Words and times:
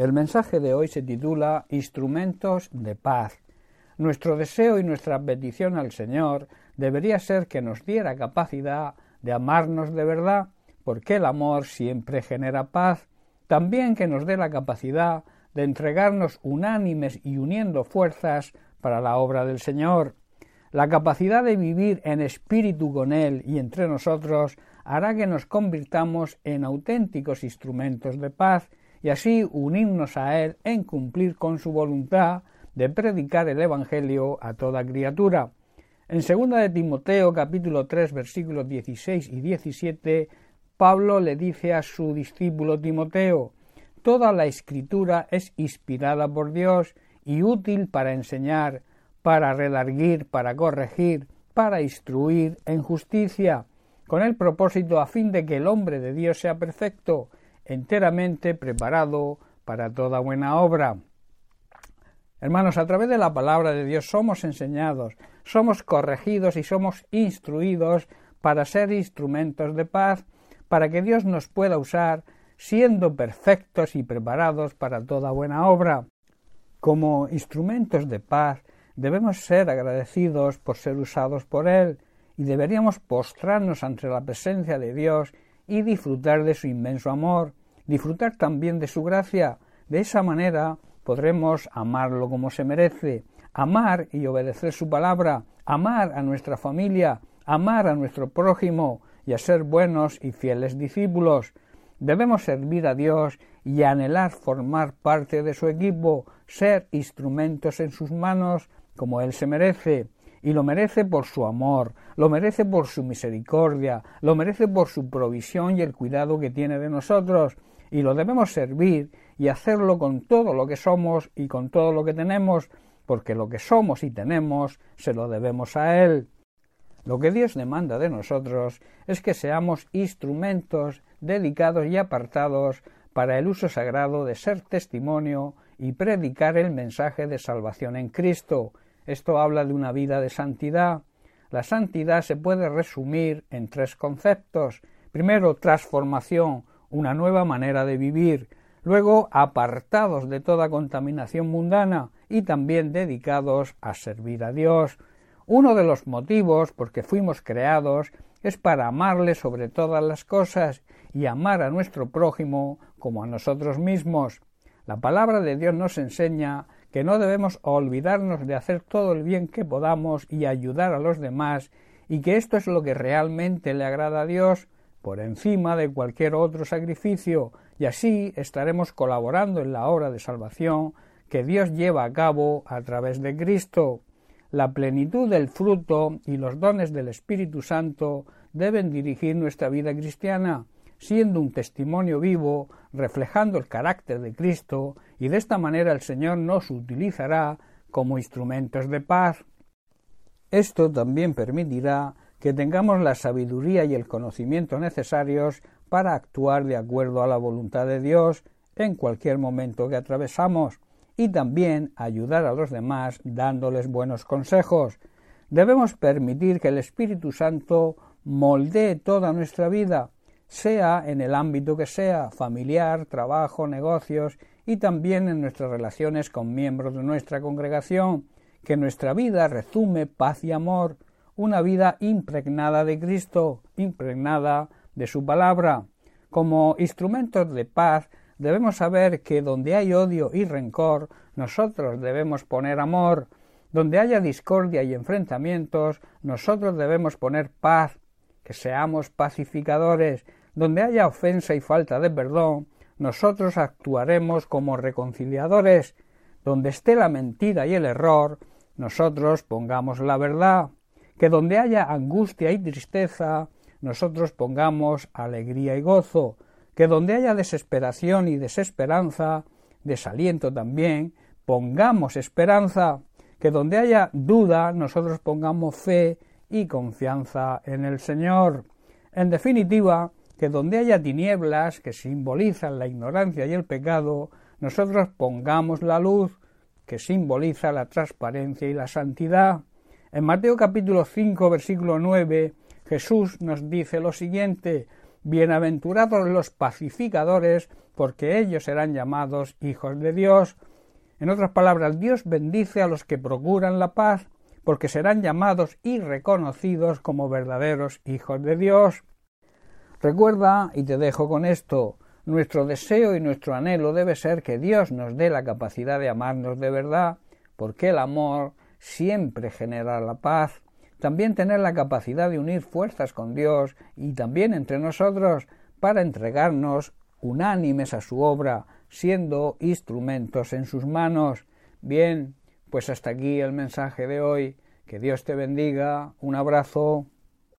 El 0.00 0.14
mensaje 0.14 0.60
de 0.60 0.72
hoy 0.72 0.88
se 0.88 1.02
titula 1.02 1.66
Instrumentos 1.68 2.70
de 2.72 2.96
paz. 2.96 3.42
Nuestro 3.98 4.38
deseo 4.38 4.78
y 4.78 4.82
nuestra 4.82 5.20
petición 5.20 5.76
al 5.76 5.92
Señor 5.92 6.48
debería 6.78 7.18
ser 7.18 7.48
que 7.48 7.60
nos 7.60 7.84
diera 7.84 8.16
capacidad 8.16 8.94
de 9.20 9.32
amarnos 9.34 9.92
de 9.92 10.04
verdad, 10.04 10.48
porque 10.84 11.16
el 11.16 11.26
amor 11.26 11.66
siempre 11.66 12.22
genera 12.22 12.68
paz, 12.68 13.08
también 13.46 13.94
que 13.94 14.06
nos 14.06 14.24
dé 14.24 14.38
la 14.38 14.48
capacidad 14.48 15.24
de 15.52 15.64
entregarnos 15.64 16.40
unánimes 16.42 17.20
y 17.22 17.36
uniendo 17.36 17.84
fuerzas 17.84 18.54
para 18.80 19.02
la 19.02 19.18
obra 19.18 19.44
del 19.44 19.60
Señor. 19.60 20.14
La 20.72 20.88
capacidad 20.88 21.44
de 21.44 21.56
vivir 21.56 22.00
en 22.04 22.22
espíritu 22.22 22.90
con 22.94 23.12
Él 23.12 23.42
y 23.44 23.58
entre 23.58 23.86
nosotros 23.86 24.56
hará 24.82 25.14
que 25.14 25.26
nos 25.26 25.44
convirtamos 25.44 26.38
en 26.44 26.64
auténticos 26.64 27.44
instrumentos 27.44 28.18
de 28.18 28.30
paz 28.30 28.70
y 29.02 29.08
así 29.08 29.46
unirnos 29.50 30.16
a 30.16 30.40
Él 30.40 30.56
en 30.64 30.84
cumplir 30.84 31.36
con 31.36 31.58
su 31.58 31.72
voluntad 31.72 32.42
de 32.74 32.88
predicar 32.88 33.48
el 33.48 33.60
Evangelio 33.60 34.38
a 34.40 34.54
toda 34.54 34.84
criatura. 34.84 35.50
En 36.08 36.20
2 36.20 36.60
de 36.60 36.70
Timoteo 36.70 37.32
capítulo 37.32 37.86
3 37.86 38.12
versículos 38.12 38.68
16 38.68 39.28
y 39.28 39.40
17 39.40 40.28
Pablo 40.76 41.20
le 41.20 41.36
dice 41.36 41.74
a 41.74 41.82
su 41.82 42.14
discípulo 42.14 42.80
Timoteo 42.80 43.52
Toda 44.02 44.32
la 44.32 44.46
escritura 44.46 45.26
es 45.30 45.52
inspirada 45.56 46.26
por 46.26 46.52
Dios 46.52 46.94
y 47.24 47.42
útil 47.42 47.86
para 47.86 48.14
enseñar, 48.14 48.82
para 49.20 49.52
redarguir, 49.52 50.24
para 50.24 50.56
corregir, 50.56 51.26
para 51.52 51.82
instruir 51.82 52.56
en 52.64 52.82
justicia, 52.82 53.66
con 54.06 54.22
el 54.22 54.36
propósito 54.36 55.00
a 55.00 55.06
fin 55.06 55.32
de 55.32 55.44
que 55.44 55.58
el 55.58 55.66
hombre 55.66 56.00
de 56.00 56.14
Dios 56.14 56.40
sea 56.40 56.58
perfecto, 56.58 57.28
enteramente 57.70 58.54
preparado 58.54 59.38
para 59.64 59.90
toda 59.94 60.18
buena 60.18 60.56
obra. 60.56 60.96
Hermanos, 62.40 62.78
a 62.78 62.86
través 62.86 63.08
de 63.08 63.16
la 63.16 63.32
palabra 63.32 63.70
de 63.72 63.84
Dios 63.84 64.10
somos 64.10 64.42
enseñados, 64.42 65.14
somos 65.44 65.84
corregidos 65.84 66.56
y 66.56 66.64
somos 66.64 67.06
instruidos 67.12 68.08
para 68.40 68.64
ser 68.64 68.90
instrumentos 68.90 69.76
de 69.76 69.84
paz, 69.84 70.24
para 70.68 70.88
que 70.88 71.02
Dios 71.02 71.24
nos 71.24 71.48
pueda 71.48 71.78
usar 71.78 72.24
siendo 72.56 73.14
perfectos 73.14 73.94
y 73.94 74.02
preparados 74.02 74.74
para 74.74 75.04
toda 75.04 75.30
buena 75.30 75.68
obra. 75.68 76.06
Como 76.80 77.28
instrumentos 77.30 78.08
de 78.08 78.18
paz 78.18 78.64
debemos 78.96 79.38
ser 79.38 79.70
agradecidos 79.70 80.58
por 80.58 80.76
ser 80.76 80.96
usados 80.96 81.44
por 81.44 81.68
Él 81.68 81.98
y 82.36 82.44
deberíamos 82.44 82.98
postrarnos 82.98 83.84
ante 83.84 84.08
la 84.08 84.22
presencia 84.22 84.78
de 84.78 84.92
Dios 84.92 85.32
y 85.66 85.82
disfrutar 85.82 86.42
de 86.42 86.54
su 86.54 86.66
inmenso 86.66 87.10
amor, 87.10 87.52
disfrutar 87.90 88.36
también 88.36 88.78
de 88.78 88.86
su 88.86 89.02
gracia. 89.02 89.58
De 89.88 89.98
esa 89.98 90.22
manera 90.22 90.78
podremos 91.02 91.68
amarlo 91.72 92.30
como 92.30 92.48
se 92.50 92.62
merece, 92.62 93.24
amar 93.52 94.06
y 94.12 94.26
obedecer 94.26 94.72
su 94.72 94.88
palabra, 94.88 95.42
amar 95.66 96.12
a 96.14 96.22
nuestra 96.22 96.56
familia, 96.56 97.20
amar 97.44 97.88
a 97.88 97.96
nuestro 97.96 98.28
prójimo 98.28 99.02
y 99.26 99.32
a 99.32 99.38
ser 99.38 99.64
buenos 99.64 100.20
y 100.22 100.30
fieles 100.30 100.78
discípulos. 100.78 101.52
Debemos 101.98 102.44
servir 102.44 102.86
a 102.86 102.94
Dios 102.94 103.40
y 103.64 103.82
anhelar 103.82 104.30
formar 104.30 104.94
parte 104.94 105.42
de 105.42 105.52
su 105.52 105.66
equipo, 105.66 106.26
ser 106.46 106.86
instrumentos 106.92 107.80
en 107.80 107.90
sus 107.90 108.12
manos 108.12 108.70
como 108.96 109.20
Él 109.20 109.32
se 109.32 109.48
merece. 109.48 110.06
Y 110.42 110.52
lo 110.52 110.62
merece 110.62 111.04
por 111.04 111.26
su 111.26 111.44
amor, 111.44 111.92
lo 112.16 112.30
merece 112.30 112.64
por 112.64 112.86
su 112.86 113.02
misericordia, 113.02 114.02
lo 114.20 114.36
merece 114.36 114.68
por 114.68 114.88
su 114.88 115.10
provisión 115.10 115.76
y 115.76 115.82
el 115.82 115.92
cuidado 115.92 116.38
que 116.38 116.50
tiene 116.50 116.78
de 116.78 116.88
nosotros, 116.88 117.56
y 117.90 118.02
lo 118.02 118.14
debemos 118.14 118.52
servir 118.52 119.10
y 119.38 119.48
hacerlo 119.48 119.98
con 119.98 120.22
todo 120.22 120.54
lo 120.54 120.66
que 120.66 120.76
somos 120.76 121.30
y 121.34 121.48
con 121.48 121.70
todo 121.70 121.92
lo 121.92 122.04
que 122.04 122.14
tenemos, 122.14 122.70
porque 123.06 123.34
lo 123.34 123.48
que 123.48 123.58
somos 123.58 124.04
y 124.04 124.10
tenemos 124.10 124.78
se 124.96 125.14
lo 125.14 125.28
debemos 125.28 125.76
a 125.76 126.02
Él. 126.02 126.28
Lo 127.04 127.18
que 127.18 127.30
Dios 127.30 127.54
demanda 127.54 127.98
de 127.98 128.10
nosotros 128.10 128.80
es 129.06 129.22
que 129.22 129.34
seamos 129.34 129.88
instrumentos 129.92 131.02
dedicados 131.20 131.86
y 131.86 131.96
apartados 131.96 132.82
para 133.12 133.38
el 133.38 133.48
uso 133.48 133.68
sagrado 133.68 134.24
de 134.24 134.34
ser 134.34 134.60
testimonio 134.60 135.54
y 135.78 135.92
predicar 135.92 136.56
el 136.56 136.70
mensaje 136.70 137.26
de 137.26 137.38
salvación 137.38 137.96
en 137.96 138.10
Cristo, 138.10 138.72
esto 139.06 139.38
habla 139.38 139.64
de 139.64 139.72
una 139.72 139.92
vida 139.92 140.20
de 140.20 140.30
santidad. 140.30 141.02
La 141.50 141.62
santidad 141.62 142.22
se 142.22 142.36
puede 142.36 142.68
resumir 142.68 143.44
en 143.50 143.68
tres 143.68 143.96
conceptos. 143.96 144.82
Primero, 145.10 145.56
transformación, 145.56 146.64
una 146.90 147.14
nueva 147.14 147.44
manera 147.44 147.84
de 147.84 147.96
vivir. 147.96 148.48
Luego, 148.82 149.28
apartados 149.30 150.28
de 150.28 150.40
toda 150.40 150.68
contaminación 150.68 151.48
mundana 151.48 152.10
y 152.28 152.42
también 152.42 152.92
dedicados 152.92 153.76
a 153.80 153.94
servir 153.94 154.44
a 154.44 154.52
Dios. 154.52 154.98
Uno 155.46 155.74
de 155.74 155.84
los 155.84 156.06
motivos 156.06 156.72
por 156.72 156.92
que 156.92 157.02
fuimos 157.02 157.42
creados 157.42 158.12
es 158.42 158.56
para 158.56 158.86
amarle 158.86 159.34
sobre 159.34 159.68
todas 159.68 160.02
las 160.02 160.24
cosas 160.24 160.82
y 161.12 161.26
amar 161.26 161.62
a 161.62 161.70
nuestro 161.70 162.08
prójimo 162.08 162.78
como 162.98 163.22
a 163.22 163.26
nosotros 163.26 163.78
mismos. 163.78 164.40
La 164.86 164.96
palabra 164.96 165.40
de 165.40 165.56
Dios 165.56 165.74
nos 165.74 165.98
enseña 165.98 166.66
que 166.90 167.04
no 167.04 167.18
debemos 167.18 167.58
olvidarnos 167.62 168.46
de 168.46 168.54
hacer 168.54 168.80
todo 168.80 169.12
el 169.12 169.22
bien 169.22 169.46
que 169.48 169.64
podamos 169.64 170.26
y 170.28 170.46
ayudar 170.46 170.92
a 170.92 170.98
los 170.98 171.18
demás, 171.18 171.70
y 172.08 172.20
que 172.20 172.36
esto 172.36 172.56
es 172.56 172.66
lo 172.66 172.82
que 172.82 172.94
realmente 172.94 173.74
le 173.74 173.84
agrada 173.84 174.22
a 174.22 174.26
Dios 174.26 174.68
por 175.02 175.20
encima 175.20 175.76
de 175.76 175.90
cualquier 175.92 176.34
otro 176.34 176.64
sacrificio, 176.64 177.52
y 177.78 177.86
así 177.86 178.32
estaremos 178.36 178.92
colaborando 178.92 179.60
en 179.60 179.72
la 179.72 179.86
obra 179.86 180.10
de 180.10 180.18
salvación 180.18 180.94
que 181.28 181.44
Dios 181.44 181.72
lleva 181.72 182.04
a 182.04 182.12
cabo 182.12 182.64
a 182.66 182.82
través 182.82 183.22
de 183.22 183.36
Cristo. 183.36 184.02
La 184.50 184.72
plenitud 184.72 185.30
del 185.30 185.48
fruto 185.48 186.18
y 186.26 186.36
los 186.36 186.58
dones 186.58 186.92
del 186.92 187.08
Espíritu 187.08 187.62
Santo 187.62 188.26
deben 188.52 188.90
dirigir 188.90 189.36
nuestra 189.36 189.68
vida 189.68 189.94
cristiana, 189.94 190.66
siendo 190.98 191.40
un 191.40 191.52
testimonio 191.52 192.20
vivo, 192.20 192.68
reflejando 192.92 193.58
el 193.58 193.68
carácter 193.68 194.20
de 194.20 194.34
Cristo, 194.34 194.96
y 195.18 195.28
de 195.28 195.36
esta 195.36 195.56
manera 195.56 195.92
el 195.92 196.00
Señor 196.00 196.36
nos 196.38 196.70
utilizará 196.70 197.58
como 197.90 198.18
instrumentos 198.18 198.88
de 198.90 199.00
paz. 199.00 199.44
Esto 200.50 200.90
también 200.90 201.34
permitirá 201.34 202.14
que 202.40 202.54
tengamos 202.54 203.00
la 203.00 203.14
sabiduría 203.14 203.84
y 203.84 203.94
el 203.94 204.08
conocimiento 204.08 204.78
necesarios 204.78 205.62
para 205.88 206.14
actuar 206.14 206.64
de 206.64 206.76
acuerdo 206.76 207.22
a 207.22 207.26
la 207.26 207.36
voluntad 207.36 207.86
de 207.86 208.00
Dios 208.00 208.42
en 208.76 208.94
cualquier 208.94 209.38
momento 209.38 209.88
que 209.88 209.96
atravesamos 209.96 210.80
y 211.16 211.28
también 211.28 211.92
ayudar 211.96 212.46
a 212.46 212.54
los 212.54 212.70
demás 212.70 213.20
dándoles 213.24 213.88
buenos 213.88 214.24
consejos. 214.24 214.98
Debemos 215.50 215.94
permitir 215.94 216.60
que 216.60 216.68
el 216.68 216.78
Espíritu 216.78 217.30
Santo 217.30 217.96
moldee 218.24 218.96
toda 218.96 219.32
nuestra 219.32 219.68
vida, 219.68 220.10
sea 220.46 221.04
en 221.06 221.20
el 221.20 221.34
ámbito 221.34 221.76
que 221.76 221.86
sea, 221.86 222.30
familiar, 222.30 223.04
trabajo, 223.04 223.66
negocios 223.66 224.38
y 224.64 224.78
también 224.78 225.28
en 225.28 225.42
nuestras 225.42 225.70
relaciones 225.70 226.30
con 226.30 226.54
miembros 226.54 226.94
de 226.94 227.02
nuestra 227.02 227.40
congregación, 227.40 228.26
que 228.64 228.76
nuestra 228.76 229.12
vida 229.12 229.46
resume 229.48 230.06
paz 230.06 230.42
y 230.44 230.52
amor, 230.52 230.96
una 231.40 231.62
vida 231.62 231.96
impregnada 232.00 232.84
de 232.84 233.00
Cristo, 233.00 233.62
impregnada 233.78 234.68
de 234.94 235.06
su 235.06 235.24
palabra. 235.24 235.86
Como 236.28 236.76
instrumentos 236.78 237.50
de 237.54 237.64
paz 237.64 238.10
debemos 238.36 238.76
saber 238.76 239.22
que 239.22 239.40
donde 239.40 239.74
hay 239.74 239.94
odio 239.94 240.30
y 240.34 240.44
rencor, 240.44 241.08
nosotros 241.36 241.98
debemos 241.98 242.44
poner 242.44 242.78
amor, 242.78 243.28
donde 243.72 243.98
haya 243.98 244.20
discordia 244.20 244.82
y 244.82 244.92
enfrentamientos, 244.92 246.02
nosotros 246.22 246.76
debemos 246.76 247.16
poner 247.16 247.50
paz, 247.50 247.98
que 248.44 248.52
seamos 248.52 249.08
pacificadores, 249.08 250.26
donde 250.54 250.82
haya 250.82 251.06
ofensa 251.06 251.54
y 251.54 251.60
falta 251.60 252.00
de 252.00 252.10
perdón, 252.10 252.66
nosotros 252.98 253.56
actuaremos 253.56 254.44
como 254.44 254.76
reconciliadores. 254.76 255.94
Donde 256.44 256.68
esté 256.68 256.96
la 256.96 257.08
mentira 257.08 257.66
y 257.66 257.74
el 257.74 257.86
error, 257.86 258.38
nosotros 258.76 259.42
pongamos 259.42 260.00
la 260.00 260.18
verdad. 260.18 260.70
Que 261.20 261.28
donde 261.28 261.58
haya 261.58 261.84
angustia 261.84 262.50
y 262.50 262.58
tristeza, 262.58 263.50
nosotros 263.82 264.32
pongamos 264.32 265.10
alegría 265.12 265.76
y 265.76 265.82
gozo. 265.82 266.38
Que 266.74 266.86
donde 266.86 267.12
haya 267.12 267.34
desesperación 267.34 268.26
y 268.26 268.38
desesperanza, 268.38 269.44
desaliento 269.84 270.50
también, 270.50 271.12
pongamos 271.44 272.16
esperanza. 272.16 273.02
Que 273.38 273.50
donde 273.50 273.76
haya 273.76 274.08
duda, 274.14 274.72
nosotros 274.72 275.18
pongamos 275.18 275.76
fe 275.76 276.16
y 276.48 276.66
confianza 276.66 277.60
en 277.66 277.84
el 277.84 278.00
Señor. 278.00 278.64
En 279.12 279.28
definitiva, 279.28 280.12
que 280.38 280.48
donde 280.48 280.78
haya 280.78 281.02
tinieblas 281.02 281.80
que 281.80 281.92
simbolizan 281.92 282.78
la 282.78 282.86
ignorancia 282.86 283.44
y 283.44 283.52
el 283.52 283.66
pecado, 283.66 284.30
nosotros 284.58 285.10
pongamos 285.18 285.82
la 285.82 286.00
luz 286.00 286.40
que 286.86 286.98
simboliza 286.98 287.72
la 287.72 287.90
transparencia 287.90 288.70
y 288.70 288.72
la 288.72 288.86
santidad. 288.86 289.60
En 290.12 290.24
Mateo 290.24 290.56
capítulo 290.56 291.04
5 291.04 291.50
versículo 291.50 292.00
9 292.00 292.52
Jesús 292.88 293.40
nos 293.40 293.70
dice 293.70 294.00
lo 294.00 294.10
siguiente 294.10 294.88
Bienaventurados 295.22 296.26
los 296.28 296.50
pacificadores, 296.50 297.68
porque 297.94 298.38
ellos 298.40 298.64
serán 298.64 298.92
llamados 298.92 299.56
hijos 299.60 300.00
de 300.00 300.12
Dios. 300.12 300.56
En 301.20 301.30
otras 301.30 301.50
palabras, 301.50 302.00
Dios 302.00 302.22
bendice 302.24 302.82
a 302.82 302.88
los 302.88 303.04
que 303.04 303.18
procuran 303.18 303.78
la 303.78 303.94
paz, 303.94 304.26
porque 304.64 304.88
serán 304.88 305.22
llamados 305.22 305.78
y 305.84 306.00
reconocidos 306.00 306.98
como 306.98 307.28
verdaderos 307.28 308.00
hijos 308.04 308.42
de 308.42 308.56
Dios. 308.56 309.04
Recuerda, 310.00 310.72
y 310.74 310.82
te 310.82 310.98
dejo 310.98 311.28
con 311.28 311.44
esto, 311.44 311.98
nuestro 312.24 312.66
deseo 312.66 313.14
y 313.14 313.20
nuestro 313.20 313.54
anhelo 313.54 313.92
debe 313.92 314.16
ser 314.16 314.42
que 314.42 314.58
Dios 314.58 314.90
nos 314.90 315.16
dé 315.16 315.30
la 315.30 315.44
capacidad 315.44 316.00
de 316.00 316.08
amarnos 316.08 316.58
de 316.58 316.70
verdad, 316.70 317.18
porque 317.56 317.90
el 317.90 317.98
amor 317.98 318.54
siempre 318.80 319.50
genera 319.50 320.00
la 320.00 320.16
paz. 320.16 320.62
También 320.98 321.36
tener 321.36 321.60
la 321.60 321.72
capacidad 321.72 322.28
de 322.28 322.38
unir 322.38 322.62
fuerzas 322.62 323.12
con 323.12 323.34
Dios 323.34 323.76
y 323.94 324.14
también 324.14 324.52
entre 324.52 324.78
nosotros 324.78 325.46
para 325.78 326.02
entregarnos 326.02 326.92
unánimes 327.20 327.94
a 327.94 328.00
su 328.00 328.20
obra, 328.20 328.66
siendo 328.88 329.56
instrumentos 329.60 330.52
en 330.52 330.66
sus 330.66 330.86
manos. 330.86 331.46
Bien, 331.80 332.34
pues 332.70 332.90
hasta 332.90 333.10
aquí 333.10 333.40
el 333.40 333.52
mensaje 333.52 334.06
de 334.06 334.20
hoy. 334.20 334.56
Que 334.86 334.98
Dios 334.98 335.24
te 335.24 335.34
bendiga. 335.34 336.14
Un 336.20 336.34
abrazo. 336.34 337.06